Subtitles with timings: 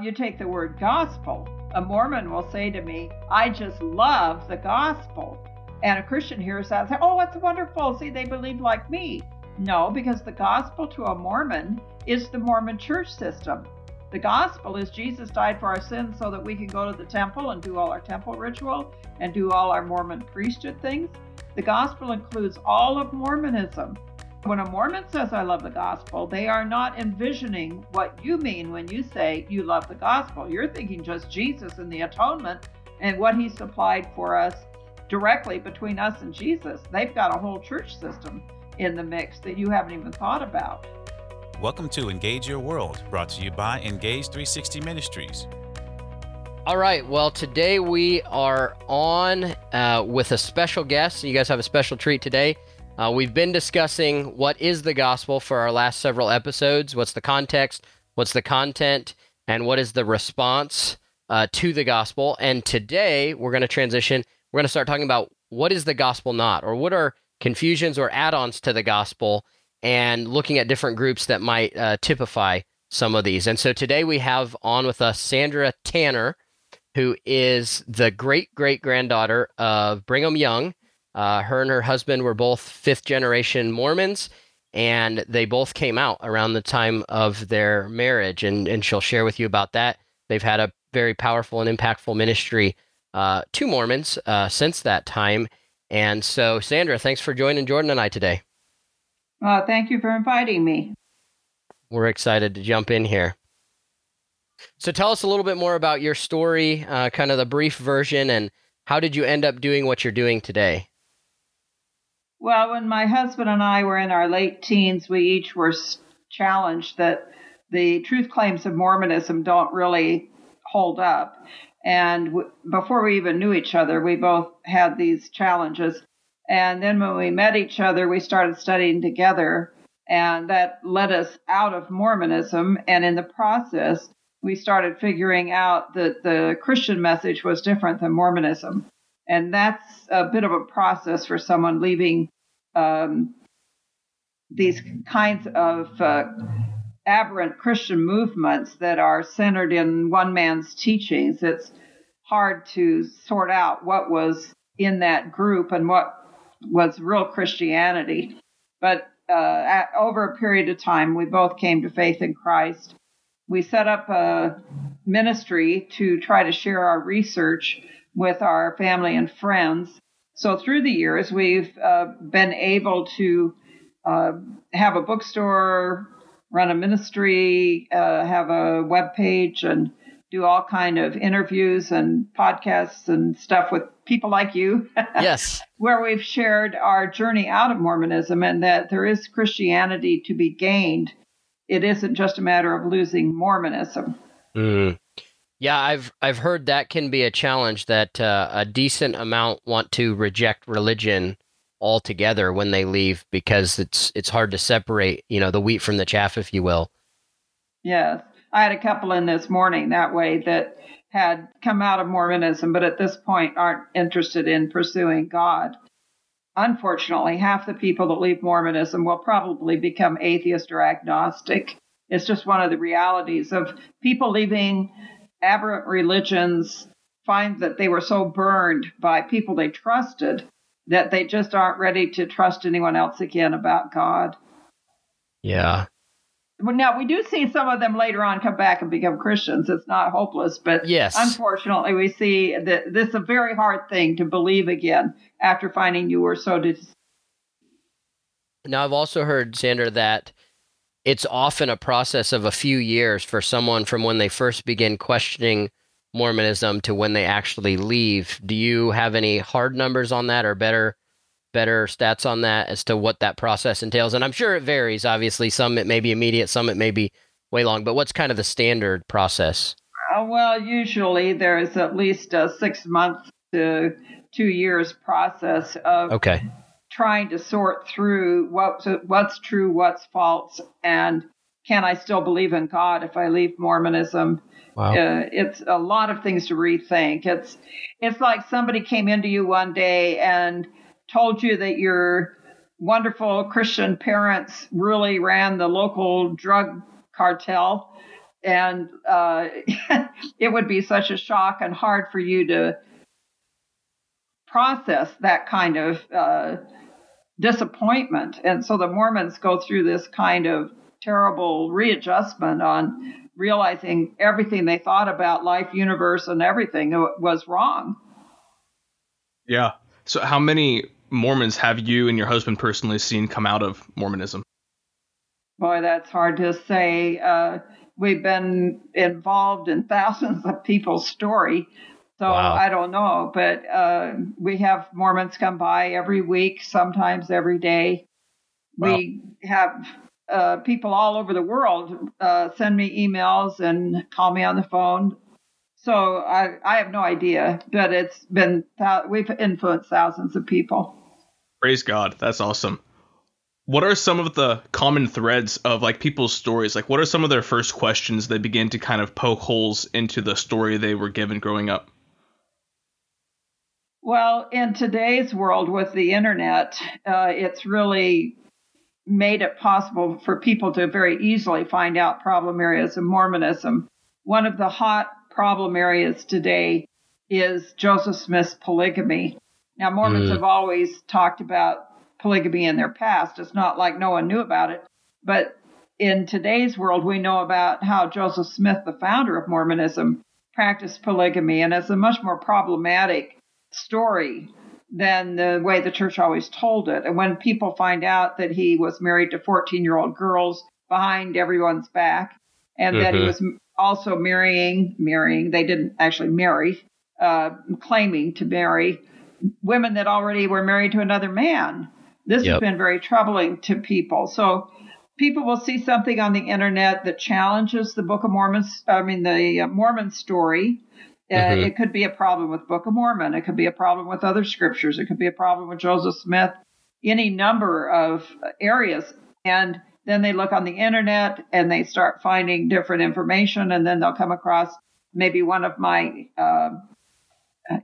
[0.00, 1.46] You take the word gospel.
[1.74, 5.38] A Mormon will say to me, I just love the gospel.
[5.82, 7.98] And a Christian hears that and says, Oh, that's wonderful.
[7.98, 9.20] See, they believe like me.
[9.58, 13.66] No, because the gospel to a Mormon is the Mormon church system.
[14.10, 17.04] The gospel is Jesus died for our sins so that we can go to the
[17.04, 21.10] temple and do all our temple ritual and do all our Mormon priesthood things.
[21.56, 23.98] The gospel includes all of Mormonism.
[24.44, 28.72] When a Mormon says, I love the gospel, they are not envisioning what you mean
[28.72, 30.48] when you say you love the gospel.
[30.48, 32.66] You're thinking just Jesus and the atonement
[33.00, 34.54] and what he supplied for us
[35.10, 36.80] directly between us and Jesus.
[36.90, 38.42] They've got a whole church system
[38.78, 40.86] in the mix that you haven't even thought about.
[41.60, 45.48] Welcome to Engage Your World, brought to you by Engage 360 Ministries.
[46.66, 47.06] All right.
[47.06, 51.24] Well, today we are on uh, with a special guest.
[51.24, 52.56] You guys have a special treat today.
[53.00, 56.94] Uh, we've been discussing what is the gospel for our last several episodes.
[56.94, 57.86] What's the context?
[58.14, 59.14] What's the content?
[59.48, 60.98] And what is the response
[61.30, 62.36] uh, to the gospel?
[62.40, 64.22] And today we're going to transition.
[64.52, 67.98] We're going to start talking about what is the gospel not, or what are confusions
[67.98, 69.46] or add ons to the gospel
[69.82, 73.46] and looking at different groups that might uh, typify some of these.
[73.46, 76.36] And so today we have on with us Sandra Tanner,
[76.94, 80.74] who is the great great granddaughter of Brigham Young.
[81.14, 84.30] Uh, her and her husband were both fifth generation Mormons,
[84.72, 88.44] and they both came out around the time of their marriage.
[88.44, 89.98] And, and she'll share with you about that.
[90.28, 92.76] They've had a very powerful and impactful ministry
[93.14, 95.48] uh, to Mormons uh, since that time.
[95.90, 98.42] And so, Sandra, thanks for joining Jordan and I today.
[99.44, 100.94] Uh, thank you for inviting me.
[101.90, 103.34] We're excited to jump in here.
[104.78, 107.76] So, tell us a little bit more about your story, uh, kind of the brief
[107.78, 108.50] version, and
[108.86, 110.89] how did you end up doing what you're doing today?
[112.42, 115.74] Well, when my husband and I were in our late teens, we each were
[116.30, 117.30] challenged that
[117.70, 120.30] the truth claims of Mormonism don't really
[120.64, 121.36] hold up.
[121.84, 126.02] And w- before we even knew each other, we both had these challenges.
[126.48, 129.74] And then when we met each other, we started studying together.
[130.08, 132.78] And that led us out of Mormonism.
[132.88, 134.08] And in the process,
[134.42, 138.86] we started figuring out that the Christian message was different than Mormonism.
[139.30, 142.28] And that's a bit of a process for someone leaving
[142.74, 143.36] um,
[144.50, 146.24] these kinds of uh,
[147.06, 151.44] aberrant Christian movements that are centered in one man's teachings.
[151.44, 151.70] It's
[152.22, 156.12] hard to sort out what was in that group and what
[156.68, 158.36] was real Christianity.
[158.80, 162.96] But uh, at, over a period of time, we both came to faith in Christ.
[163.46, 164.60] We set up a
[165.06, 167.80] ministry to try to share our research
[168.14, 169.90] with our family and friends.
[170.34, 173.54] So through the years, we've uh, been able to
[174.04, 174.32] uh,
[174.72, 176.08] have a bookstore,
[176.50, 179.92] run a ministry, uh, have a web page, and
[180.30, 184.88] do all kind of interviews and podcasts and stuff with people like you.
[185.20, 185.60] Yes.
[185.76, 190.50] where we've shared our journey out of Mormonism and that there is Christianity to be
[190.50, 191.12] gained.
[191.68, 194.14] It isn't just a matter of losing Mormonism.
[194.56, 194.98] Mm.
[195.60, 199.92] Yeah, I've I've heard that can be a challenge that uh, a decent amount want
[199.92, 201.36] to reject religion
[201.80, 205.98] altogether when they leave because it's it's hard to separate, you know, the wheat from
[205.98, 206.90] the chaff if you will.
[207.84, 208.22] Yes.
[208.52, 210.78] I had a couple in this morning that way that
[211.10, 215.76] had come out of Mormonism, but at this point aren't interested in pursuing God.
[216.56, 221.76] Unfortunately, half the people that leave Mormonism will probably become atheist or agnostic.
[222.08, 224.92] It's just one of the realities of people leaving
[225.42, 226.88] aberrant religions,
[227.26, 230.44] find that they were so burned by people they trusted
[230.86, 234.36] that they just aren't ready to trust anyone else again about God.
[235.42, 235.86] Yeah.
[236.60, 239.70] Well, now we do see some of them later on come back and become Christians.
[239.70, 241.14] It's not hopeless, but yes.
[241.16, 246.10] unfortunately, we see that this is a very hard thing to believe again after finding
[246.10, 246.58] you were so.
[246.58, 246.92] Dis-
[248.66, 250.32] now, I've also heard Sandra that
[251.04, 254.98] it's often a process of a few years for someone from when they first begin
[254.98, 255.70] questioning
[256.12, 258.40] Mormonism to when they actually leave.
[258.44, 260.96] Do you have any hard numbers on that, or better?
[261.52, 264.14] better stats on that as to what that process entails?
[264.14, 265.04] And I'm sure it varies.
[265.04, 267.12] Obviously, some it may be immediate, some it may be
[267.50, 267.84] way long.
[267.84, 269.76] But what's kind of the standard process?
[270.14, 273.18] Uh, well, usually there is at least a six month
[273.52, 273.96] to
[274.32, 276.42] two years process of okay.
[277.00, 281.24] Trying to sort through what's what's true, what's false, and
[281.66, 284.42] can I still believe in God if I leave Mormonism?
[284.76, 284.92] Wow.
[284.92, 287.24] Uh, it's a lot of things to rethink.
[287.24, 287.56] It's
[288.00, 290.66] it's like somebody came into you one day and
[291.10, 292.36] told you that your
[292.78, 296.82] wonderful Christian parents really ran the local drug
[297.16, 297.96] cartel
[298.44, 299.48] and uh,
[300.38, 302.76] it would be such a shock and hard for you to
[304.46, 306.56] process that kind of uh,
[307.40, 308.38] disappointment.
[308.44, 310.70] And so the Mormons go through this kind of
[311.02, 317.96] terrible readjustment on realizing everything they thought about life, universe, and everything was wrong.
[319.48, 319.72] Yeah.
[320.04, 324.42] So, how many Mormons have you and your husband personally seen come out of Mormonism?
[325.58, 327.18] Boy, that's hard to say.
[327.18, 327.58] Uh,
[327.96, 331.66] we've been involved in thousands of people's story.
[332.20, 332.52] So wow.
[332.52, 338.08] I don't know, but uh, we have Mormons come by every week, sometimes every day.
[338.76, 338.98] Wow.
[338.98, 339.86] We have
[340.30, 344.62] uh, people all over the world uh, send me emails and call me on the
[344.62, 345.16] phone.
[345.76, 348.64] So I, I have no idea, but it's been
[349.08, 350.94] we've influenced thousands of people.
[351.62, 352.80] Praise God, that's awesome.
[353.64, 356.76] What are some of the common threads of like people's stories?
[356.76, 359.86] Like, what are some of their first questions they begin to kind of poke holes
[359.94, 361.89] into the story they were given growing up?
[364.02, 368.36] Well, in today's world with the internet, uh, it's really
[369.06, 373.88] made it possible for people to very easily find out problem areas of Mormonism.
[374.24, 376.86] One of the hot problem areas today
[377.28, 379.36] is Joseph Smith's polygamy.
[379.76, 380.32] Now, Mormons mm.
[380.32, 381.86] have always talked about
[382.18, 383.38] polygamy in their past.
[383.38, 384.82] It's not like no one knew about it.
[385.22, 385.58] But
[385.98, 390.22] in today's world, we know about how Joseph Smith, the founder of Mormonism,
[390.54, 393.36] practiced polygamy, and it's a much more problematic
[393.72, 394.48] story
[394.92, 397.04] than the way the church always told it.
[397.04, 401.36] And when people find out that he was married to 14 year old girls behind
[401.36, 402.36] everyone's back,
[402.78, 403.04] and mm-hmm.
[403.04, 403.26] that he mm-hmm.
[403.26, 406.82] was also marrying, marrying, they didn't actually marry,
[407.20, 407.50] uh,
[407.80, 409.00] claiming to marry
[409.62, 411.88] women that already were married to another man.
[412.26, 412.54] This yep.
[412.54, 414.26] has been very troubling to people.
[414.26, 414.70] So
[415.18, 419.22] people will see something on the internet that challenges the Book of Mormon, I mean,
[419.22, 420.80] the uh, Mormon story
[421.30, 421.62] uh, mm-hmm.
[421.62, 423.34] It could be a problem with Book of Mormon.
[423.34, 424.98] It could be a problem with other scriptures.
[424.98, 426.50] It could be a problem with Joseph Smith,
[427.04, 428.26] any number of
[428.60, 429.04] areas.
[429.44, 434.00] And then they look on the internet and they start finding different information, and then
[434.00, 434.74] they'll come across
[435.14, 436.70] maybe one of my uh,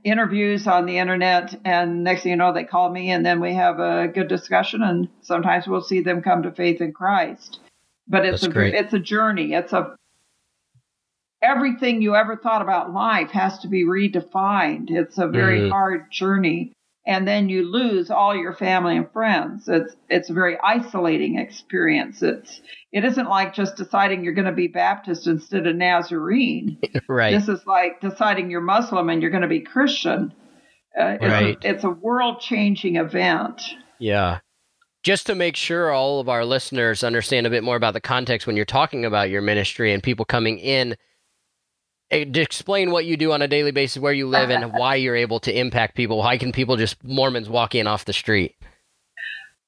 [0.03, 1.57] interviews on the internet.
[1.63, 4.83] And next thing you know, they call me, and then we have a good discussion.
[4.83, 7.59] And sometimes we'll see them come to faith in Christ.
[8.09, 8.73] But it's That's a great.
[8.73, 9.53] it's a journey.
[9.53, 9.95] It's a
[11.41, 14.89] everything you ever thought about life has to be redefined.
[14.89, 15.71] It's a very mm-hmm.
[15.71, 16.73] hard journey.
[17.05, 19.69] And then you lose all your family and friends.
[19.69, 22.21] It's it's a very isolating experience.
[22.21, 22.59] It's
[22.91, 26.79] it isn't like just deciding you're going to be Baptist instead of Nazarene.
[27.07, 27.31] right.
[27.31, 30.33] This is like deciding you're Muslim and you're going to be Christian.
[30.99, 31.57] Uh, it's, right.
[31.63, 33.61] a, it's a world changing event.
[33.99, 34.39] Yeah.
[35.03, 38.47] Just to make sure all of our listeners understand a bit more about the context
[38.47, 40.97] when you're talking about your ministry and people coming in
[42.09, 45.39] explain what you do on a daily basis, where you live, and why you're able
[45.41, 46.19] to impact people.
[46.19, 48.55] Why can people just Mormons walk in off the street?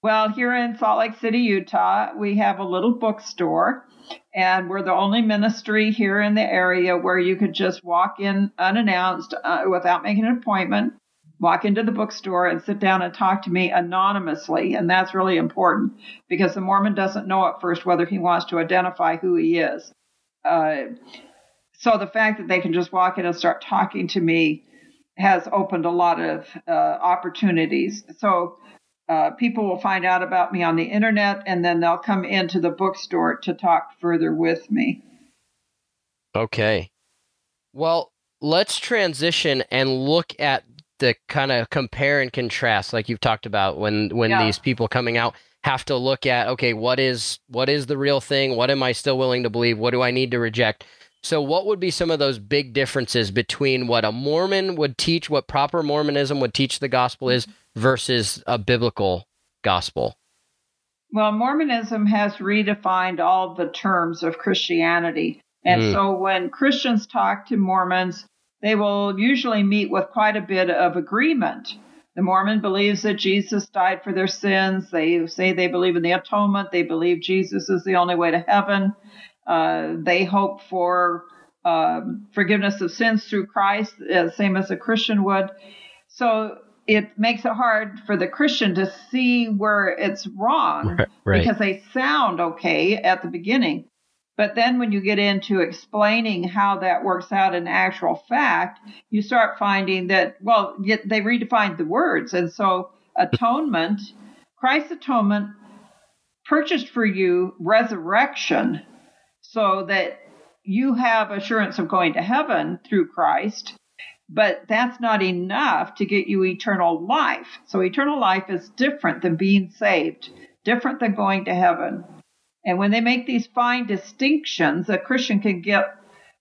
[0.02, 3.86] Well, here in Salt Lake City, Utah, we have a little bookstore,
[4.34, 8.52] and we're the only ministry here in the area where you could just walk in
[8.58, 10.94] unannounced uh, without making an appointment,
[11.42, 14.76] walk into the bookstore and sit down and talk to me anonymously.
[14.76, 15.94] And that's really important
[16.30, 19.92] because the Mormon doesn't know at first whether he wants to identify who he is.
[20.46, 20.84] Uh,
[21.80, 24.66] so the fact that they can just walk in and start talking to me
[25.18, 28.04] has opened a lot of uh, opportunities.
[28.18, 28.58] So
[29.08, 32.60] uh, people will find out about me on the internet and then they'll come into
[32.60, 35.04] the bookstore to talk further with me.
[36.36, 36.92] Okay.
[37.74, 40.64] Well, let's transition and look at
[41.00, 44.44] the kind of compare and contrast like you've talked about when when yeah.
[44.44, 45.34] these people coming out
[45.64, 48.92] have to look at okay what is what is the real thing what am i
[48.92, 50.84] still willing to believe what do i need to reject
[51.22, 55.30] so, what would be some of those big differences between what a Mormon would teach,
[55.30, 57.46] what proper Mormonism would teach the gospel is,
[57.76, 59.28] versus a biblical
[59.64, 60.16] gospel?
[61.12, 65.42] Well, Mormonism has redefined all the terms of Christianity.
[65.66, 65.92] And mm.
[65.92, 68.26] so when Christians talk to Mormons,
[68.62, 71.74] they will usually meet with quite a bit of agreement.
[72.16, 74.92] The Mormon believes that Jesus died for their sins.
[74.92, 76.72] They say they believe in the atonement.
[76.72, 78.94] They believe Jesus is the only way to heaven.
[79.50, 81.26] Uh, they hope for
[81.66, 82.02] uh,
[82.34, 85.50] forgiveness of sins through Christ, uh, same as a Christian would.
[86.08, 91.40] So it makes it hard for the Christian to see where it's wrong right, right.
[91.40, 93.86] because they sound okay at the beginning.
[94.38, 98.80] But then when you get into explaining how that works out in actual fact,
[99.10, 102.34] you start finding that, well, they redefined the words.
[102.34, 104.00] And so atonement,
[104.58, 105.50] Christ's atonement
[106.46, 108.84] purchased for you resurrection
[109.52, 110.20] so that
[110.64, 113.74] you have assurance of going to heaven through Christ,
[114.30, 117.48] but that's not enough to get you eternal life.
[117.66, 120.30] So, eternal life is different than being saved,
[120.64, 122.04] different than going to heaven.
[122.64, 125.96] And when they make these fine distinctions, a Christian can get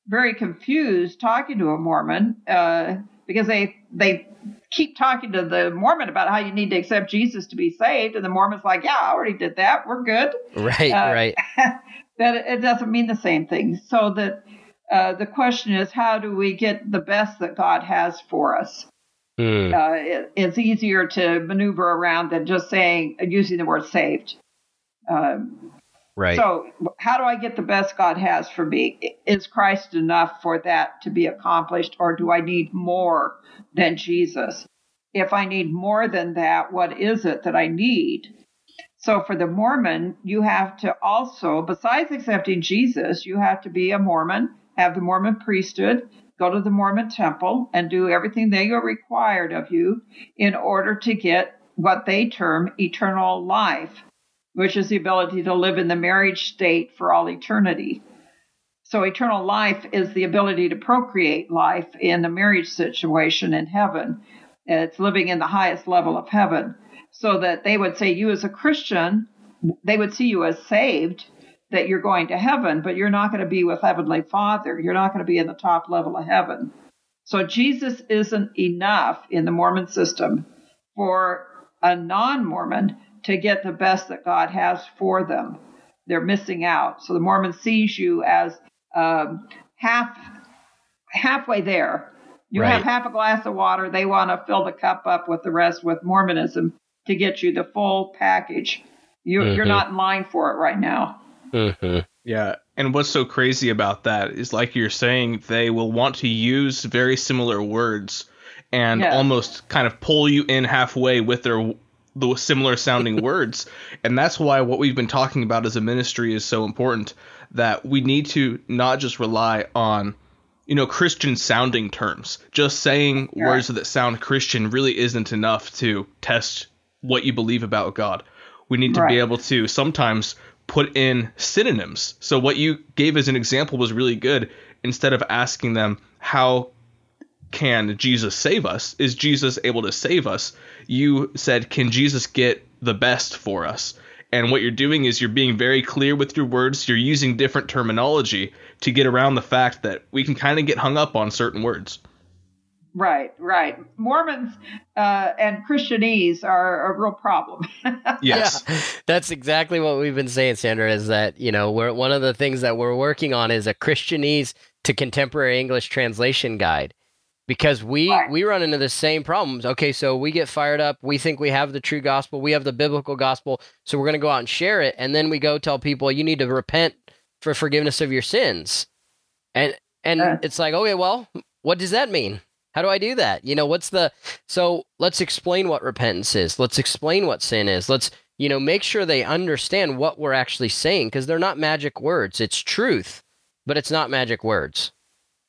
[0.06, 2.96] very confused talking to a Mormon uh,
[3.26, 4.26] because they they
[4.70, 8.16] keep talking to the Mormon about how you need to accept Jesus to be saved,
[8.16, 9.86] and the Mormon's like, "Yeah, I already did that.
[9.86, 11.34] We're good." Right, uh, right.
[12.18, 13.80] that it doesn't mean the same thing.
[13.88, 14.44] So that
[14.90, 18.86] uh, the question is, how do we get the best that God has for us?
[19.38, 19.72] Mm.
[19.72, 24.34] Uh, it, it's easier to maneuver around than just saying using the word saved.
[25.08, 25.72] Um,
[26.16, 26.36] right.
[26.36, 26.66] So,
[26.98, 29.16] how do I get the best God has for me?
[29.26, 33.36] Is Christ enough for that to be accomplished, or do I need more
[33.74, 34.66] than Jesus?
[35.14, 38.34] If I need more than that, what is it that I need?
[39.08, 43.90] So for the Mormon, you have to also, besides accepting Jesus, you have to be
[43.90, 48.68] a Mormon, have the Mormon priesthood, go to the Mormon temple, and do everything they
[48.68, 50.02] are required of you
[50.36, 54.02] in order to get what they term eternal life,
[54.52, 58.02] which is the ability to live in the marriage state for all eternity.
[58.82, 64.20] So eternal life is the ability to procreate life in a marriage situation in heaven.
[64.66, 66.74] It's living in the highest level of heaven
[67.10, 69.28] so that they would say you as a Christian,
[69.84, 71.24] they would see you as saved,
[71.70, 74.78] that you're going to heaven, but you're not going to be with Heavenly Father.
[74.78, 76.72] You're not going to be in the top level of heaven.
[77.24, 80.46] So Jesus isn't enough in the Mormon system
[80.94, 81.46] for
[81.82, 85.58] a non Mormon to get the best that God has for them.
[86.06, 87.02] They're missing out.
[87.02, 88.58] So the Mormon sees you as
[88.94, 89.46] um,
[89.76, 90.16] half
[91.12, 92.12] halfway there.
[92.50, 92.70] You right.
[92.70, 93.90] have half a glass of water.
[93.90, 96.72] They want to fill the cup up with the rest with Mormonism
[97.08, 98.82] to get you the full package.
[99.24, 99.56] You, mm-hmm.
[99.56, 101.20] You're not in line for it right now.
[101.52, 102.00] Mm-hmm.
[102.24, 102.56] Yeah.
[102.76, 106.84] And what's so crazy about that is, like you're saying, they will want to use
[106.84, 108.26] very similar words
[108.70, 109.14] and yes.
[109.14, 111.74] almost kind of pull you in halfway with their
[112.14, 113.66] the similar sounding words.
[114.04, 117.14] And that's why what we've been talking about as a ministry is so important
[117.52, 120.14] that we need to not just rely on
[120.66, 122.38] you know Christian sounding terms.
[122.52, 123.46] Just saying yeah.
[123.46, 126.66] words that sound Christian really isn't enough to test
[127.00, 128.22] what you believe about God.
[128.68, 129.08] We need to right.
[129.08, 130.34] be able to sometimes
[130.66, 132.14] put in synonyms.
[132.20, 134.50] So what you gave as an example was really good.
[134.84, 136.70] Instead of asking them how
[137.50, 138.94] can Jesus save us?
[138.98, 140.52] Is Jesus able to save us?
[140.86, 143.94] You said, can Jesus get the best for us?
[144.30, 146.86] And what you're doing is you're being very clear with your words.
[146.86, 148.52] You're using different terminology
[148.82, 151.62] to get around the fact that we can kind of get hung up on certain
[151.62, 151.98] words.
[152.94, 153.78] Right, right.
[153.96, 154.54] Mormons
[154.96, 157.68] uh, and Christianese are a real problem.
[158.22, 160.90] yes, yeah, that's exactly what we've been saying, Sandra.
[160.90, 163.74] Is that you know we're one of the things that we're working on is a
[163.74, 164.54] Christianese
[164.84, 166.94] to contemporary English translation guide
[167.48, 168.30] because we right.
[168.30, 169.66] we run into the same problems.
[169.66, 170.98] Okay, so we get fired up.
[171.02, 172.40] We think we have the true gospel.
[172.40, 173.60] We have the biblical gospel.
[173.84, 176.12] So we're going to go out and share it, and then we go tell people
[176.12, 176.94] you need to repent
[177.42, 178.86] for forgiveness of your sins,
[179.54, 181.28] and and uh, it's like okay, well,
[181.62, 182.40] what does that mean?
[182.78, 183.44] How do I do that?
[183.44, 184.12] You know, what's the
[184.46, 186.60] so let's explain what repentance is.
[186.60, 187.88] Let's explain what sin is.
[187.88, 192.00] Let's, you know, make sure they understand what we're actually saying because they're not magic
[192.00, 192.40] words.
[192.40, 193.24] It's truth,
[193.66, 194.92] but it's not magic words.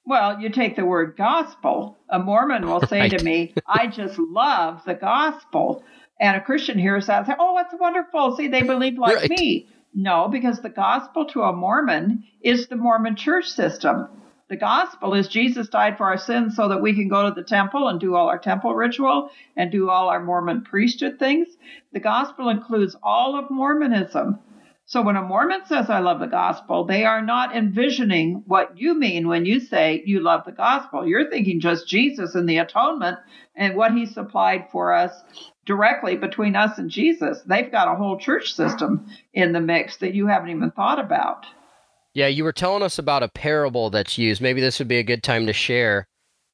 [0.05, 1.99] Well, you take the word gospel.
[2.09, 3.15] A Mormon will say right.
[3.15, 5.83] to me, I just love the gospel.
[6.19, 8.37] And a Christian hears that and say, Oh, it's wonderful.
[8.37, 9.29] See, they believe like right.
[9.29, 9.67] me.
[9.93, 14.07] No, because the gospel to a Mormon is the Mormon church system.
[14.49, 17.47] The gospel is Jesus died for our sins so that we can go to the
[17.47, 21.47] temple and do all our temple ritual and do all our Mormon priesthood things.
[21.93, 24.39] The gospel includes all of Mormonism.
[24.87, 28.95] So when a Mormon says, I love the gospel, they are not envisioning what you
[28.95, 31.05] mean when you say you love the gospel.
[31.05, 33.19] You're thinking just Jesus and the atonement
[33.55, 35.13] and what he supplied for us
[35.67, 37.39] directly between us and Jesus.
[37.45, 41.45] They've got a whole church system in the mix that you haven't even thought about.
[42.13, 44.41] Yeah, you were telling us about a parable that's used.
[44.41, 46.07] Maybe this would be a good time to share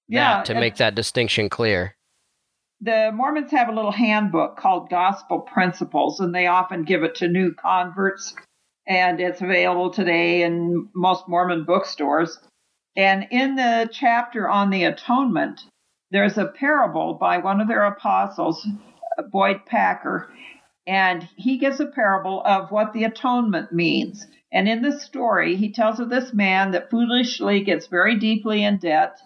[0.07, 1.95] yeah, to make that distinction clear.
[2.81, 7.27] The Mormons have a little handbook called Gospel Principles, and they often give it to
[7.27, 8.35] new converts.
[8.87, 12.37] And it's available today in most Mormon bookstores.
[12.95, 15.61] And in the chapter on the atonement,
[16.11, 18.67] there's a parable by one of their apostles,
[19.31, 20.29] Boyd Packer,
[20.85, 24.27] and he gives a parable of what the atonement means.
[24.55, 28.77] And in this story, he tells of this man that foolishly gets very deeply in
[28.77, 29.19] debt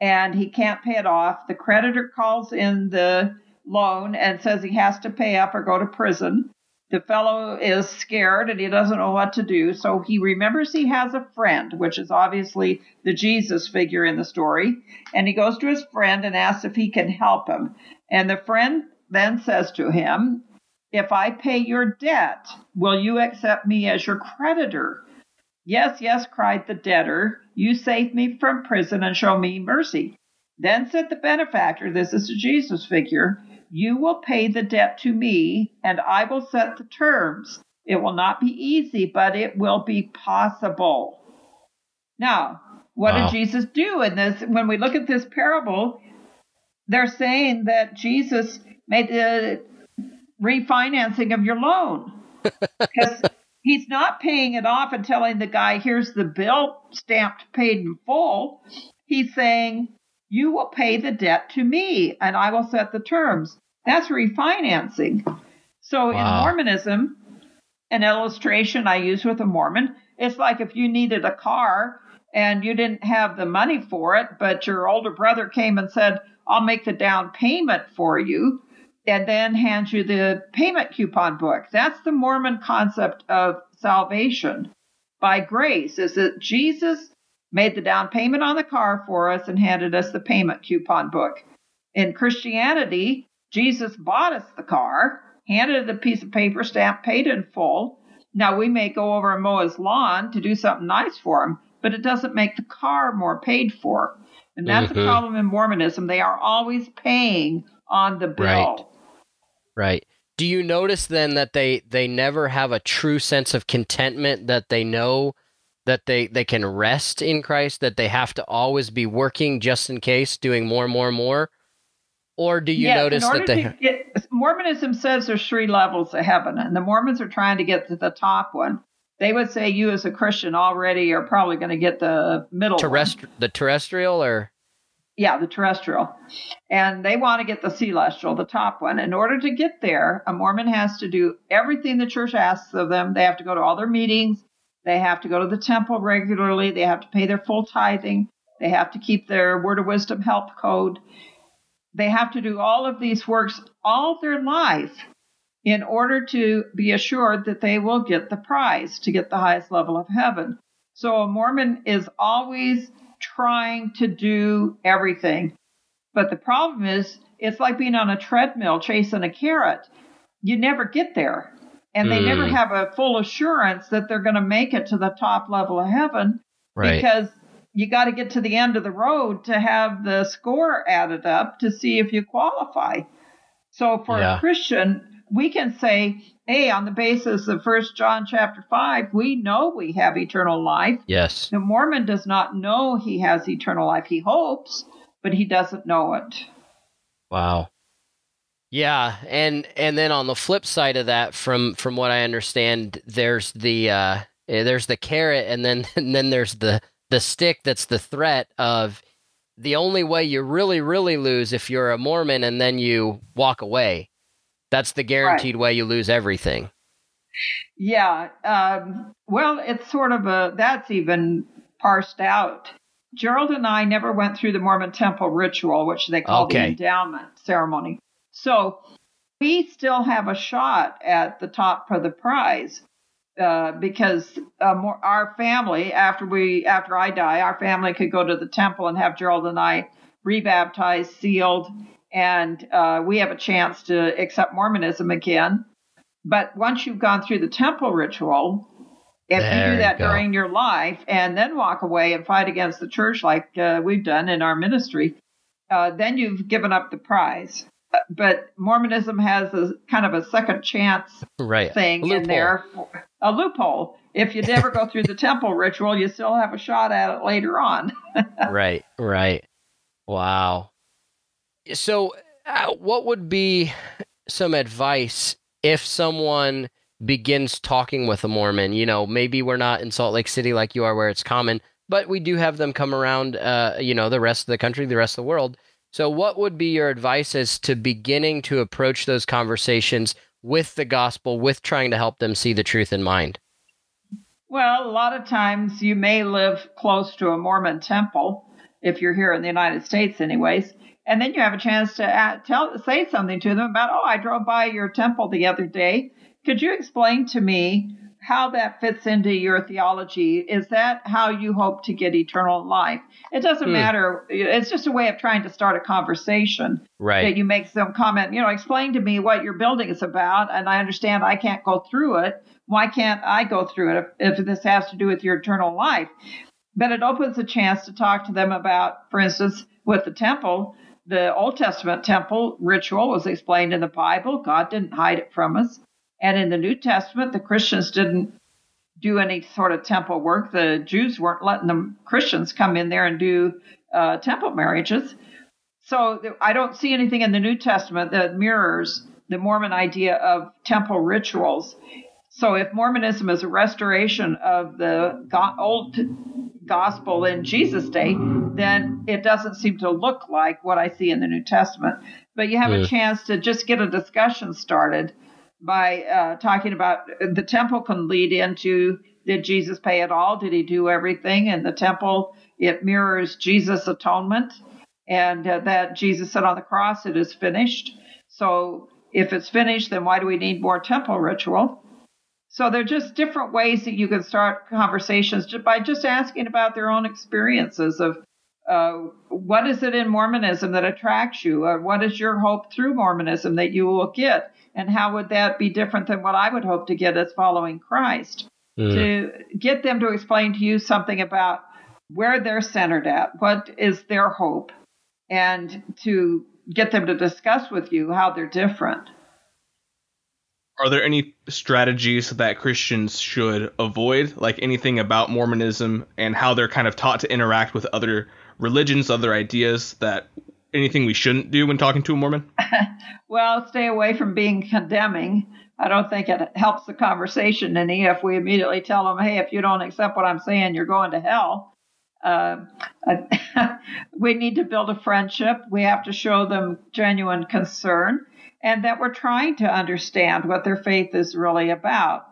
[0.00, 1.48] and he can't pay it off.
[1.48, 3.34] The creditor calls in the
[3.66, 6.50] loan and says he has to pay up or go to prison.
[6.90, 9.74] The fellow is scared and he doesn't know what to do.
[9.74, 14.24] So he remembers he has a friend, which is obviously the Jesus figure in the
[14.24, 14.76] story.
[15.12, 17.74] And he goes to his friend and asks if he can help him.
[18.12, 20.44] And the friend then says to him,
[20.92, 25.04] If I pay your debt, will you accept me as your creditor?
[25.64, 27.40] Yes, yes, cried the debtor.
[27.54, 30.16] You save me from prison and show me mercy.
[30.58, 33.38] Then said the benefactor, This is the Jesus figure.
[33.70, 37.60] You will pay the debt to me, and I will set the terms.
[37.84, 41.20] It will not be easy, but it will be possible.
[42.18, 42.62] Now,
[42.94, 43.30] what wow.
[43.30, 44.40] did Jesus do in this?
[44.40, 46.00] When we look at this parable,
[46.88, 49.62] they're saying that Jesus made the
[50.42, 52.12] refinancing of your loan.
[52.78, 53.22] Because
[53.62, 57.98] he's not paying it off and telling the guy, here's the bill stamped paid in
[58.06, 58.62] full.
[59.06, 59.88] He's saying,
[60.30, 63.58] you will pay the debt to me and I will set the terms.
[63.86, 65.24] That's refinancing.
[65.80, 66.38] So wow.
[66.38, 67.16] in Mormonism,
[67.90, 72.00] an illustration I use with a Mormon, it's like if you needed a car
[72.34, 76.20] and you didn't have the money for it, but your older brother came and said,
[76.46, 78.62] I'll make the down payment for you,
[79.08, 81.64] and then hand you the payment coupon book.
[81.72, 84.72] That's the Mormon concept of salvation
[85.20, 87.10] by grace, is that Jesus
[87.50, 91.10] made the down payment on the car for us and handed us the payment coupon
[91.10, 91.42] book.
[91.94, 97.46] In Christianity, Jesus bought us the car, handed the piece of paper stamp, paid in
[97.54, 97.98] full.
[98.34, 101.58] Now we may go over and mow his lawn to do something nice for him,
[101.82, 104.18] but it doesn't make the car more paid for.
[104.56, 105.00] And that's mm-hmm.
[105.00, 106.06] the problem in Mormonism.
[106.06, 108.44] They are always paying on the bill.
[108.46, 108.84] Right.
[109.78, 110.04] Right.
[110.36, 114.68] Do you notice then that they they never have a true sense of contentment that
[114.70, 115.34] they know
[115.86, 119.88] that they they can rest in Christ that they have to always be working just
[119.88, 121.48] in case doing more and more and more
[122.36, 126.58] or do you yes, notice that they get, Mormonism says there's three levels of heaven
[126.58, 128.80] and the Mormons are trying to get to the top one.
[129.20, 132.78] They would say you as a Christian already are probably going to get the middle
[132.78, 133.32] Terrestri- one.
[133.38, 134.52] the terrestrial or
[135.18, 136.14] yeah, the terrestrial.
[136.70, 139.00] And they want to get the celestial, the top one.
[139.00, 142.88] In order to get there, a Mormon has to do everything the church asks of
[142.88, 143.14] them.
[143.14, 144.38] They have to go to all their meetings.
[144.84, 146.70] They have to go to the temple regularly.
[146.70, 148.28] They have to pay their full tithing.
[148.60, 151.00] They have to keep their Word of Wisdom help code.
[151.94, 154.96] They have to do all of these works all their life
[155.64, 159.72] in order to be assured that they will get the prize to get the highest
[159.72, 160.58] level of heaven.
[160.94, 162.88] So a Mormon is always
[163.20, 165.56] trying to do everything.
[166.14, 169.86] But the problem is, it's like being on a treadmill chasing a carrot.
[170.42, 171.52] You never get there.
[171.94, 172.26] And they mm.
[172.26, 175.80] never have a full assurance that they're going to make it to the top level
[175.80, 176.40] of heaven
[176.76, 176.96] right.
[176.96, 177.28] because
[177.72, 181.26] you got to get to the end of the road to have the score added
[181.26, 183.00] up to see if you qualify.
[183.70, 184.36] So for yeah.
[184.36, 189.36] a Christian, we can say, hey, on the basis of First John chapter 5, we
[189.36, 190.98] know we have eternal life.
[191.06, 191.50] Yes.
[191.50, 194.06] The Mormon does not know he has eternal life.
[194.06, 194.86] He hopes,
[195.22, 196.34] but he doesn't know it.
[197.30, 197.68] Wow.
[198.70, 203.00] Yeah, and and then on the flip side of that, from from what I understand,
[203.06, 207.60] there's the uh, eh, there's the carrot, and then and then there's the the stick
[207.64, 209.02] that's the threat of
[209.56, 213.62] the only way you really really lose if you're a Mormon and then you walk
[213.62, 214.10] away.
[214.70, 215.60] That's the guaranteed right.
[215.60, 216.70] way you lose everything.
[217.76, 218.28] Yeah.
[218.44, 221.46] Um, well, it's sort of a that's even
[221.78, 222.70] parsed out.
[223.14, 226.58] Jerald and I never went through the Mormon temple ritual, which they call okay.
[226.58, 227.98] the endowment ceremony.
[228.32, 228.80] So
[229.40, 232.82] we still have a shot at the top for the prize.
[233.38, 238.24] Uh, because uh, more, our family, after we, after I die, our family could go
[238.24, 239.90] to the temple and have Jerald and I
[240.24, 241.70] rebaptized, sealed,
[242.12, 245.64] and uh, we have a chance to accept Mormonism again.
[246.24, 248.68] But once you've gone through the temple ritual,
[249.28, 252.48] if there you do that you during your life and then walk away and fight
[252.48, 255.14] against the church like uh, we've done in our ministry,
[255.70, 257.66] uh, then you've given up the prize
[258.10, 261.72] but Mormonism has a kind of a second chance right.
[261.72, 262.64] thing in there,
[263.22, 263.98] a loophole.
[264.14, 267.24] If you never go through the temple ritual, you still have a shot at it
[267.24, 267.92] later on.
[268.50, 269.44] right, right.
[270.06, 270.70] Wow.
[271.74, 272.14] So,
[272.46, 273.72] uh, what would be
[274.28, 276.68] some advice if someone
[277.04, 278.72] begins talking with a Mormon?
[278.72, 281.60] You know, maybe we're not in Salt Lake City like you are, where it's common,
[281.88, 283.36] but we do have them come around.
[283.36, 285.56] Uh, you know, the rest of the country, the rest of the world
[285.90, 290.84] so, what would be your advice as to beginning to approach those conversations with the
[290.84, 293.38] gospel, with trying to help them see the truth in mind?
[294.48, 298.44] Well, a lot of times you may live close to a Mormon temple,
[298.82, 300.72] if you're here in the United States, anyways.
[301.08, 304.18] And then you have a chance to tell, say something to them about, oh, I
[304.18, 306.12] drove by your temple the other day
[306.44, 310.40] Could you explain to me how that fits into your theology?
[310.40, 313.00] Is that how you hope to get eternal life?
[313.32, 313.72] It doesn't hmm.
[313.72, 314.26] matter.
[314.28, 316.86] It's just a way of trying to start a conversation.
[316.98, 317.22] Right.
[317.22, 320.48] That you make some comment, you know, explain to me what your building is about.
[320.52, 322.34] And I understand I can't go through it.
[322.66, 325.74] Why can't I go through it if, if this has to do with your eternal
[325.74, 326.08] life?
[326.76, 330.76] But it opens a chance to talk to them about, for instance, with the temple,
[331.08, 334.42] the Old Testament temple ritual was explained in the Bible.
[334.42, 335.80] God didn't hide it from us.
[336.20, 338.34] And in the New Testament, the Christians didn't
[339.00, 340.52] do any sort of temple work.
[340.52, 343.54] The Jews weren't letting the Christians come in there and do
[343.92, 345.14] uh, temple marriages.
[345.84, 350.52] So I don't see anything in the New Testament that mirrors the Mormon idea of
[350.64, 351.74] temple rituals.
[352.30, 355.26] So if Mormonism is a restoration of the
[355.58, 355.96] old
[356.66, 361.20] gospel in Jesus' day, then it doesn't seem to look like what I see in
[361.20, 361.96] the New Testament.
[362.36, 362.78] But you have yeah.
[362.78, 365.12] a chance to just get a discussion started
[365.60, 370.38] by uh, talking about the temple can lead into did Jesus pay it all?
[370.38, 371.48] Did he do everything?
[371.48, 374.52] And the temple, it mirrors Jesus' atonement
[375.08, 377.92] and uh, that Jesus said on the cross, it is finished.
[378.28, 381.82] So if it's finished, then why do we need more temple ritual?
[382.58, 386.74] So they're just different ways that you can start conversations just by just asking about
[386.74, 388.16] their own experiences of
[388.68, 388.94] uh,
[389.28, 391.66] what is it in Mormonism that attracts you?
[391.66, 394.56] Or what is your hope through Mormonism that you will get?
[394.74, 397.78] And how would that be different than what I would hope to get as following
[397.78, 398.48] Christ?
[398.76, 398.92] Mm.
[398.92, 401.60] To get them to explain to you something about
[402.12, 404.72] where they're centered at, what is their hope,
[405.30, 406.44] and to
[406.74, 409.10] get them to discuss with you how they're different.
[410.80, 416.68] Are there any strategies that Christians should avoid, like anything about Mormonism and how they're
[416.68, 420.28] kind of taught to interact with other religions, other ideas that
[420.72, 422.48] anything we shouldn't do when talking to a Mormon?
[423.28, 425.46] well, stay away from being condemning.
[425.80, 429.52] I don't think it helps the conversation any if we immediately tell them, hey, if
[429.52, 431.74] you don't accept what I'm saying, you're going to hell.
[432.22, 432.64] Uh,
[434.18, 435.60] we need to build a friendship.
[435.70, 438.26] We have to show them genuine concern
[438.62, 442.26] and that we're trying to understand what their faith is really about.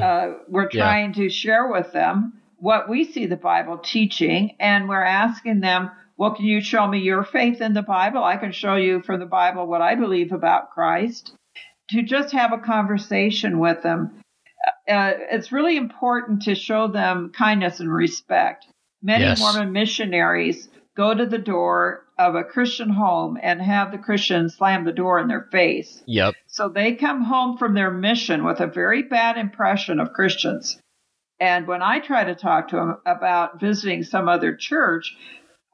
[0.00, 1.24] Uh, we're trying yeah.
[1.24, 6.34] to share with them what we see the Bible teaching, and we're asking them, well,
[6.34, 8.22] can you show me your faith in the Bible?
[8.22, 11.32] I can show you from the Bible what I believe about Christ.
[11.90, 14.22] To just have a conversation with them.
[14.88, 18.66] Uh, it's really important to show them kindness and respect.
[19.02, 19.40] Many yes.
[19.40, 24.84] Mormon missionaries go to the door of a Christian home and have the Christian slam
[24.84, 26.02] the door in their face.
[26.06, 26.34] Yep.
[26.46, 30.78] So they come home from their mission with a very bad impression of Christians.
[31.40, 35.16] And when I try to talk to them about visiting some other church,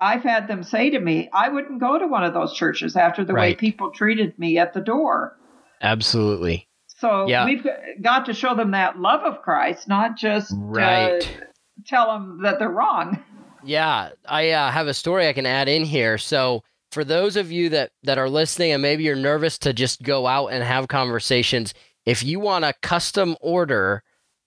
[0.01, 3.25] I've had them say to me, I wouldn't go to one of those churches after
[3.25, 3.57] the right.
[3.57, 5.37] way people treated me at the door.
[5.83, 6.69] Absolutely.
[6.87, 7.45] So yeah.
[7.45, 7.67] we've
[8.01, 11.23] got to show them that love of Christ, not just right.
[11.23, 11.45] Uh,
[11.87, 13.19] tell them that they're wrong.
[13.67, 16.19] Yeah, I uh, have a story I can add in here.
[16.19, 20.03] So for those of you that that are listening and maybe you're nervous to just
[20.03, 21.75] go out and have conversations,
[22.05, 24.03] if you want a custom order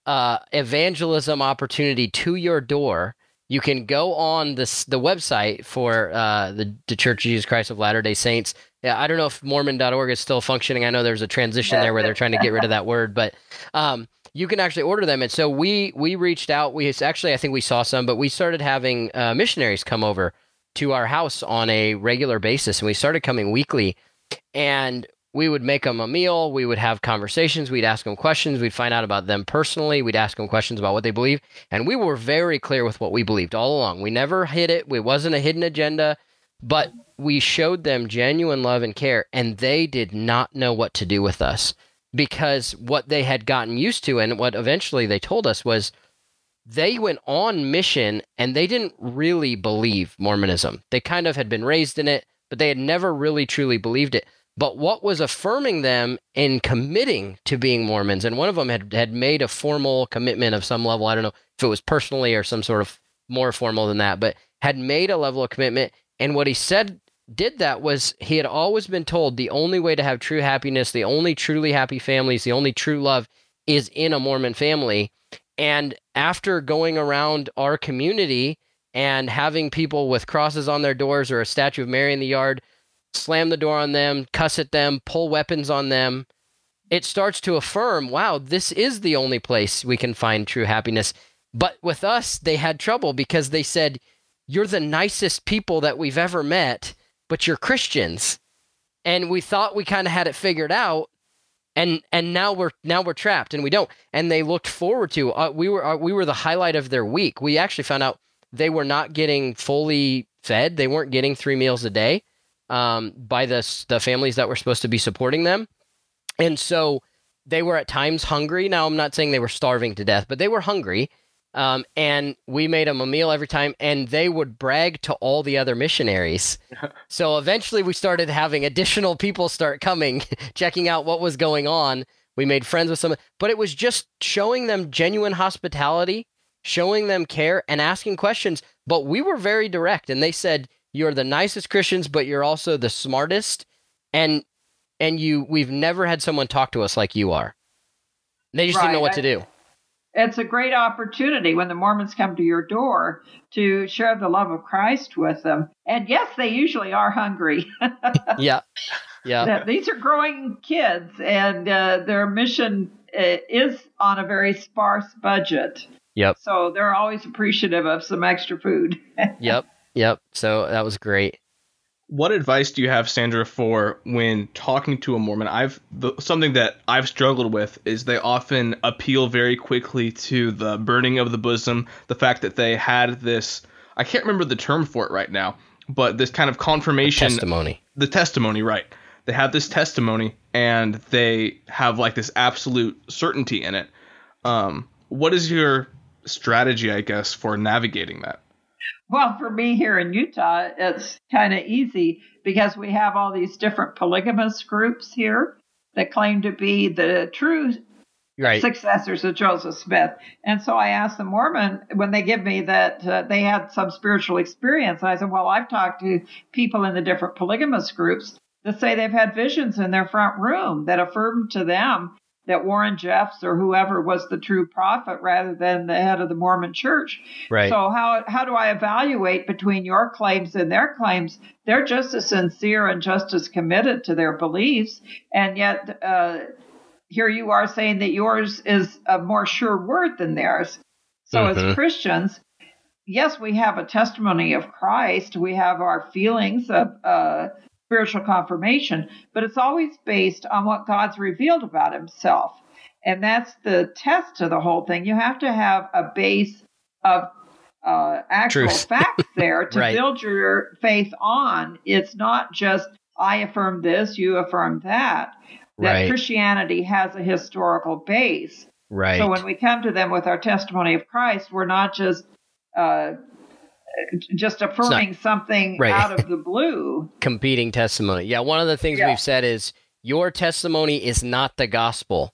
[0.05, 3.15] uh, evangelism opportunity to your door,
[3.49, 7.69] you can go on this the website for uh, the, the Church of Jesus Christ
[7.69, 8.53] of Latter Day Saints.
[8.84, 10.86] Yeah, I don't know if Mormon.org is still functioning.
[10.86, 13.13] I know there's a transition there where they're trying to get rid of that word,
[13.13, 13.34] but
[13.73, 15.22] um, you can actually order them.
[15.22, 16.74] And so we we reached out.
[16.74, 20.34] We actually I think we saw some, but we started having uh, missionaries come over
[20.76, 23.96] to our house on a regular basis, and we started coming weekly.
[24.54, 26.52] And we would make them a meal.
[26.52, 27.70] We would have conversations.
[27.70, 28.60] We'd ask them questions.
[28.60, 30.02] We'd find out about them personally.
[30.02, 31.39] We'd ask them questions about what they believe.
[31.70, 34.02] And we were very clear with what we believed all along.
[34.02, 34.86] We never hid it.
[34.92, 36.18] It wasn't a hidden agenda,
[36.63, 41.06] but we showed them genuine love and care, and they did not know what to
[41.06, 41.74] do with us
[42.13, 45.91] because what they had gotten used to and what eventually they told us was
[46.65, 50.84] they went on mission and they didn't really believe Mormonism.
[50.91, 54.15] They kind of had been raised in it, but they had never really truly believed
[54.15, 54.26] it.
[54.58, 58.91] But what was affirming them in committing to being Mormons, and one of them had,
[58.93, 61.08] had made a formal commitment of some level.
[61.08, 64.19] I don't know if it was personally or some sort of more formal than that,
[64.19, 65.93] but had made a level of commitment.
[66.19, 67.00] And what he said
[67.34, 70.92] did that was he had always been told the only way to have true happiness,
[70.92, 73.28] the only truly happy families, the only true love
[73.68, 75.12] is in a Mormon family.
[75.58, 78.58] And after going around our community
[78.94, 82.26] and having people with crosses on their doors or a statue of Mary in the
[82.26, 82.62] yard
[83.13, 86.26] slam the door on them, cuss at them, pull weapons on them,
[86.89, 91.13] it starts to affirm, wow, this is the only place we can find true happiness.
[91.54, 94.00] But with us, they had trouble because they said,
[94.48, 96.94] You're the nicest people that we've ever met,
[97.30, 98.39] but you're Christians.
[99.06, 101.10] And we thought we kind of had it figured out.
[101.76, 103.89] and and now we're now we're trapped and we don't.
[104.12, 107.06] And they looked forward to uh, we were uh, we were the highlight of their
[107.06, 107.42] week.
[107.42, 108.20] We actually found out
[108.52, 110.76] they were not getting fully fed.
[110.78, 112.24] They weren't getting three meals a day
[112.70, 115.68] um, by the the families that were supposed to be supporting them.
[116.39, 117.02] And so
[117.46, 118.70] they were at times hungry.
[118.70, 121.10] Now i'm not saying they were starving to death but they were hungry
[121.54, 125.42] um, and we made them a meal every time and they would brag to all
[125.44, 126.58] the other missionaries.
[127.12, 130.22] So eventually we started having additional people start coming
[130.54, 132.06] checking out what was going on.
[132.38, 136.28] We made friends with some but it was just showing them genuine hospitality
[136.62, 138.62] showing them care and asking questions.
[138.86, 142.78] But we were very direct and they said you're the nicest christians but you're also
[142.78, 143.66] the smartest
[144.14, 144.44] and
[145.00, 147.56] and you we've never had someone talk to us like you are.
[148.54, 149.46] They just didn't know what I- to do
[150.13, 154.50] It's a great opportunity when the Mormons come to your door to share the love
[154.50, 155.69] of Christ with them.
[155.86, 157.67] And yes, they usually are hungry.
[158.39, 158.62] yeah
[159.26, 165.13] yeah These are growing kids, and uh, their mission uh, is on a very sparse
[165.22, 165.86] budget.
[166.15, 166.38] Yep.
[166.39, 169.00] So they're always appreciative of some extra food.
[169.39, 171.38] yep yep so that was great
[172.10, 175.48] What advice do you have, Sandra, for when talking to a Mormon?
[175.48, 180.78] I've the, something that I've struggled with is they often appeal very quickly to the
[180.78, 183.62] burning of the bosom, the fact that they had this.
[183.95, 187.82] I can't remember the term for it right now, but this kind of confirmation testimony
[188.00, 188.86] the testimony, right?
[189.26, 193.89] They have this testimony and they have like this absolute certainty in it.
[194.43, 195.89] Um, what is your
[196.26, 198.41] strategy, I guess, for navigating that?
[199.10, 203.58] Well, for me here in Utah, it's kind of easy because we have all these
[203.58, 205.58] different polygamous groups here
[205.95, 207.74] that claim to be the true
[208.38, 210.12] right successors of Joseph Smith.
[210.45, 213.89] And so I asked the Mormon when they give me that uh, they had some
[213.89, 215.02] spiritual experience.
[215.02, 218.93] And I said, Well, I've talked to people in the different polygamous groups that say
[218.93, 222.15] they've had visions in their front room that affirm to them
[222.50, 226.36] that Warren Jeffs or whoever was the true prophet rather than the head of the
[226.36, 227.22] Mormon church.
[227.50, 231.40] right So how how do I evaluate between your claims and their claims?
[231.68, 235.00] They're just as sincere and just as committed to their beliefs,
[235.32, 236.40] and yet uh,
[237.08, 240.80] here you are saying that yours is a more sure word than theirs.
[241.26, 241.50] So Mhm.
[241.70, 242.40] as Christians,
[243.06, 245.38] yes, we have a testimony of Christ.
[245.38, 247.50] We have our feelings of uh,
[247.89, 252.54] spiritual confirmation, but it's always based on what God's revealed about Himself.
[253.04, 255.06] And that's the test to the whole thing.
[255.06, 256.62] You have to have a base
[257.04, 257.23] of
[257.84, 258.86] uh, actual Truth.
[258.89, 259.95] facts there to Right.
[259.95, 261.80] build your faith on.
[261.84, 265.34] It's not just, I affirm this, you affirm that.
[265.80, 266.10] That Right.
[266.10, 268.67] Christianity has a historical base.
[268.91, 272.25] right So when we come to them with our testimony of Christ, we're not just
[272.78, 273.13] uh,
[274.36, 275.91] just affirming something right.
[275.91, 277.10] out of the blue.
[277.21, 278.25] competing testimony.
[278.25, 279.10] Yeah, one of the things Yeah.
[279.10, 279.73] we've said is
[280.04, 282.34] your testimony is not the gospel.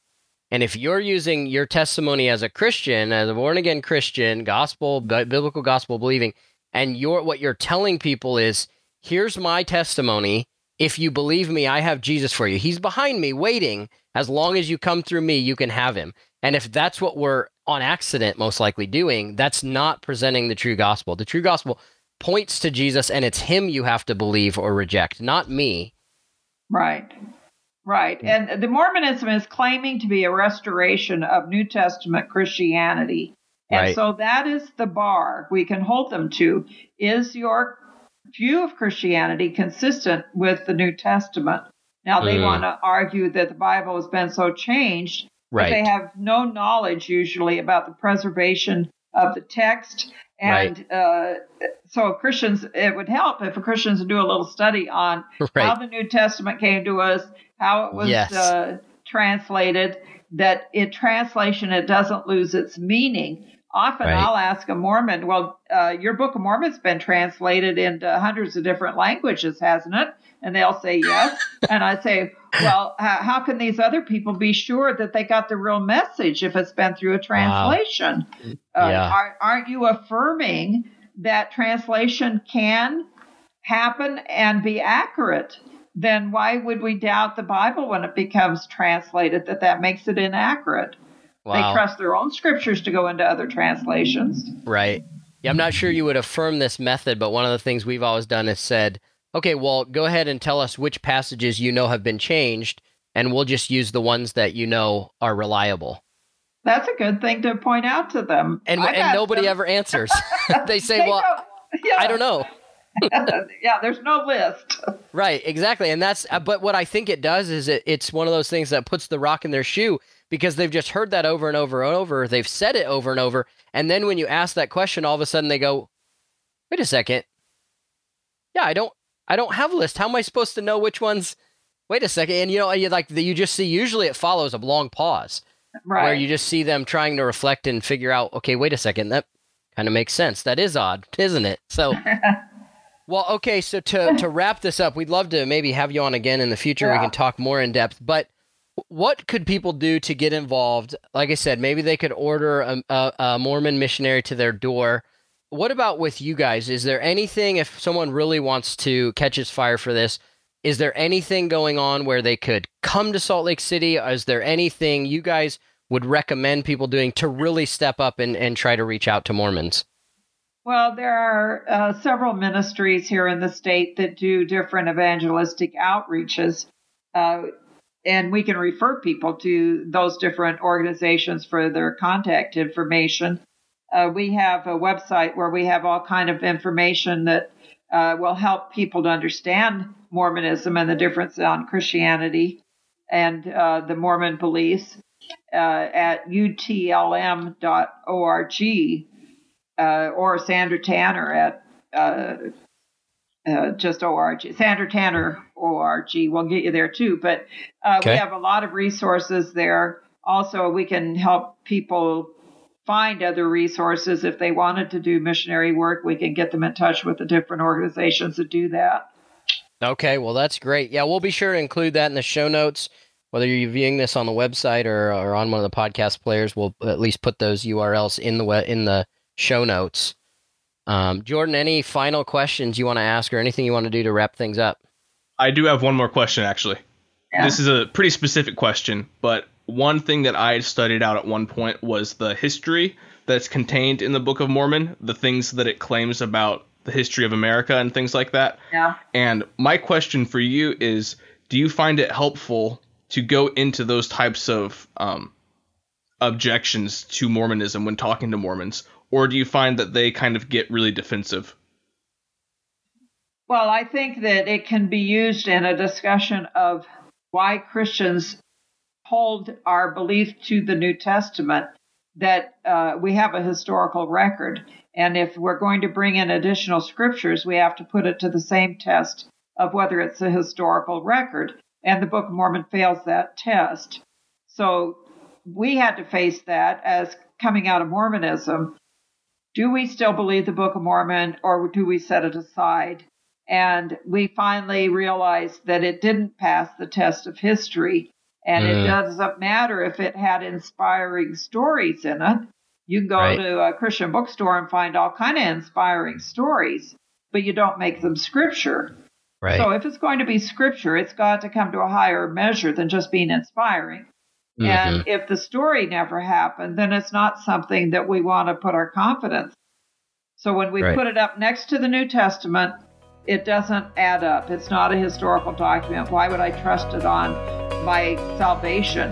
[0.51, 5.01] And if you're using your testimony as a Christian, as a born again Christian, gospel,
[5.01, 6.33] biblical gospel believing,
[6.71, 8.67] and your what you're telling people is,
[9.01, 10.45] here's my testimony.
[10.77, 12.57] If you believe me, I have Jesus for you.
[12.59, 13.89] He's behind me waiting.
[14.13, 16.13] As long as you come through me, you can have him.
[16.45, 20.75] And if that's what we're on accident most likely doing, that's not presenting the true
[20.75, 21.15] gospel.
[21.15, 21.79] The true gospel
[22.19, 25.95] points to Jesus and it's him you have to believe or reject, not me.
[26.69, 27.11] Right.
[27.83, 28.23] Right.
[28.23, 33.33] And the Mormonism is claiming to be a restoration of New Testament Christianity.
[33.71, 33.95] And Right.
[33.95, 36.67] so that is the bar we can hold them to.
[36.99, 37.79] Is your
[38.37, 41.63] view of Christianity consistent with the New Testament?
[42.05, 42.43] Now, they Mm.
[42.43, 45.69] want to argue that the Bible has been so changed Right.
[45.71, 50.11] they have no knowledge usually about the preservation of the text.
[50.39, 51.35] And uh,
[51.87, 55.23] so Christians, it would help if Christians do a little study on
[55.55, 57.21] how the New Testament came to us,
[57.57, 58.33] how it was Yes.
[58.33, 59.97] uh, translated,
[60.33, 63.45] that in translation it doesn't lose its meaning.
[63.73, 64.15] Often Right.
[64.15, 68.63] I'll ask a Mormon, well, uh, your Book of Mormon's been translated into hundreds of
[68.63, 70.09] different languages, hasn't it?
[70.45, 71.41] And they'll say yes.
[71.71, 72.31] and I say,
[72.61, 76.43] well, how, how can these other people be sure that they got the real message
[76.43, 78.27] if it's been through a translation?
[78.45, 79.09] Uh, Yeah.
[79.11, 80.83] are, aren't you affirming
[81.17, 83.05] that translation can
[83.61, 85.57] happen and be accurate?
[85.95, 90.19] Then why would we doubt the Bible when it becomes translated that that makes it
[90.19, 90.95] inaccurate?
[91.43, 91.53] Wow.
[91.55, 94.47] They trust their own scriptures to go into other translations.
[94.63, 95.03] Right.
[95.41, 98.03] Yeah, I'm not sure you would affirm this method, but one of the things we've
[98.03, 98.99] always done is said,
[99.35, 102.81] okay, well, go ahead and tell us which passages you know have been changed,
[103.13, 106.03] and we'll just use the ones that you know are reliable.
[106.63, 108.61] That's a good thing to point out to them.
[108.65, 110.11] And and nobody them- ever answers.
[110.67, 111.95] they say, They well, don't- yeah.
[111.99, 112.43] I don't know.
[113.61, 114.81] yeah, there's no list.
[115.13, 115.91] Right, exactly.
[115.91, 118.49] And that's, uh, but what I think it does is it, it's one of those
[118.49, 119.97] things that puts the rock in their shoe
[120.29, 122.27] because they've just heard that over and over and over.
[122.27, 123.47] They've said it over and over.
[123.73, 125.89] And then when you ask that question, all of a sudden they go,
[126.69, 127.23] wait a second.
[128.53, 128.91] Yeah, I don't,
[129.27, 129.97] I don't have a list.
[129.97, 131.35] How am I supposed to know which ones?
[131.89, 132.35] Wait a second.
[132.35, 135.41] And you know, you like you just see, usually it follows a long pause
[135.83, 136.03] Right.
[136.05, 139.09] where you just see them trying to reflect and figure out, okay, wait a second.
[139.09, 139.25] That
[139.75, 140.41] kind of makes sense.
[140.43, 141.59] That is odd, isn't it?
[141.69, 141.93] So,
[143.07, 143.61] well, okay.
[143.61, 146.49] So to, to wrap this up, we'd love to maybe have you on again in
[146.49, 146.91] the future.
[146.91, 148.27] We can talk more in depth, but
[148.87, 150.95] what could people do to get involved?
[151.13, 155.03] Like I said, maybe they could order a, a, a Mormon missionary to their door.
[155.55, 156.69] What about with you guys?
[156.69, 160.19] Is there anything, if someone really wants to catch his fire for this,
[160.63, 163.95] is there anything going on where they could come to Salt Lake City?
[163.95, 165.57] Is there anything you guys
[165.89, 169.33] would recommend people doing to really step up and, and try to reach out to
[169.33, 169.85] Mormons?
[170.65, 176.65] Well, there are uh, several ministries here in the state that do different evangelistic outreaches.
[177.13, 177.43] Uh,
[178.05, 183.39] and we can refer people to those different organizations for their contact information.
[183.95, 187.51] Uh, we have a website where we have all kind of information that
[187.93, 192.61] uh, will help people to understand Mormonism and the difference on Christianity
[193.09, 194.97] and uh, the Mormon beliefs
[195.53, 197.55] uh, at utlm.org
[199.77, 202.35] uh, or Sandra Tanner at uh,
[203.47, 204.41] uh, just org.
[204.57, 207.17] Sandra Tanner org will get you there too.
[207.21, 207.45] But
[207.83, 208.11] uh, Okay.
[208.11, 210.01] we have a lot of resources there.
[210.23, 212.34] Also, we can help people
[212.85, 216.03] find other resources if they wanted to do missionary work.
[216.03, 219.09] We can get them in touch with the different organizations that do that.
[219.81, 220.91] Okay, well, that's great.
[220.91, 222.89] Yeah, we'll be sure to include that in the show notes.
[223.31, 226.55] Whether you're viewing this on the website or, or on one of the podcast players,
[226.55, 230.15] we'll at least put those URLs in the in the show notes.
[230.87, 234.03] Um, Jordan, any final questions you want to ask or anything you want to do
[234.03, 234.79] to wrap things up?
[235.37, 236.77] I do have one more question actually.
[237.33, 237.43] Yeah.
[237.43, 241.25] This is a pretty specific question, but one thing that I had studied out at
[241.25, 245.67] one point was the history that's contained in the Book of Mormon, the things that
[245.67, 248.59] it claims about the history of America and things like that.
[248.71, 248.95] Yeah.
[249.13, 251.15] And my question for you is
[251.49, 255.31] do you find it helpful to go into those types of um,
[256.21, 258.83] objections to Mormonism when talking to Mormons?
[259.11, 261.55] Or do you find that they kind of get really defensive?
[263.47, 266.85] Well, I think that it can be used in a discussion of
[267.31, 268.37] why Christians
[269.05, 271.67] hold our belief to the New Testament
[272.15, 274.65] that uh, we have a historical record.
[274.95, 278.29] And if we're going to bring in additional scriptures, we have to put it to
[278.29, 281.53] the same test of whether it's a historical record.
[281.83, 284.01] And the Book of Mormon fails that test.
[284.47, 284.97] So
[285.45, 288.75] we had to face that as coming out of Mormonism.
[289.53, 293.03] Do we still believe the Book of Mormon or do we set it aside?
[293.47, 298.09] And we finally realized that it didn't pass the test of history.
[298.45, 298.85] And it Mm.
[298.85, 302.39] doesn't matter if it had inspiring stories in it.
[302.87, 303.37] You can go Right.
[303.37, 306.95] to a Christian bookstore and find all kind of inspiring stories,
[307.31, 308.95] but you don't make them scripture.
[309.41, 309.57] Right.
[309.57, 312.71] So if it's going to be scripture, it's got to come to a higher measure
[312.71, 314.05] than just being inspiring.
[314.59, 314.67] Mhm.
[314.67, 318.75] And if the story never happened, then it's not something that we want to put
[318.75, 319.53] our confidence.
[320.37, 320.95] So when we Right.
[320.95, 322.75] put it up next to the New Testament,
[323.25, 324.51] it doesn't add up.
[324.51, 326.11] It's not a historical document.
[326.11, 327.33] Why would I trust it on
[327.85, 329.11] my salvation?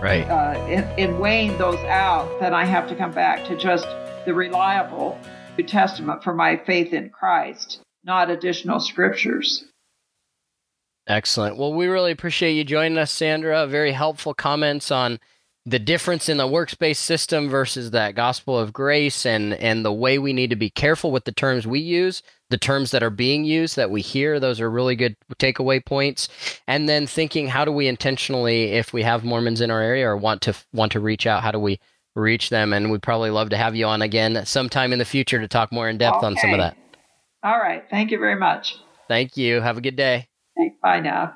[0.00, 0.28] right.
[0.28, 3.86] Uh, in, in weighing those out, then I have to come back to just
[4.24, 5.18] the reliable
[5.56, 9.64] New Testament for my faith in Christ, not additional scriptures.
[11.06, 11.56] Excellent.
[11.56, 13.66] Well, we really appreciate you joining us, Sandra.
[13.66, 15.18] Very helpful comments on
[15.64, 20.18] the difference in the works-based system versus that gospel of grace and and the way
[20.18, 23.44] we need to be careful with the terms we use, the terms that are being
[23.44, 24.40] used that we hear.
[24.40, 26.28] Those are really good takeaway points.
[26.66, 30.16] And then thinking how do we intentionally if we have Mormons in our area or
[30.16, 31.78] want to want to reach out, how do we
[32.14, 32.72] reach them?
[32.72, 35.72] And we'd probably love to have you on again sometime in the future to talk
[35.72, 36.76] more in depth on some of that.
[37.42, 37.84] All right.
[37.90, 38.76] Thank you very much.
[39.08, 39.60] Thank you.
[39.60, 40.28] Have a good day.
[40.82, 41.34] Bye now.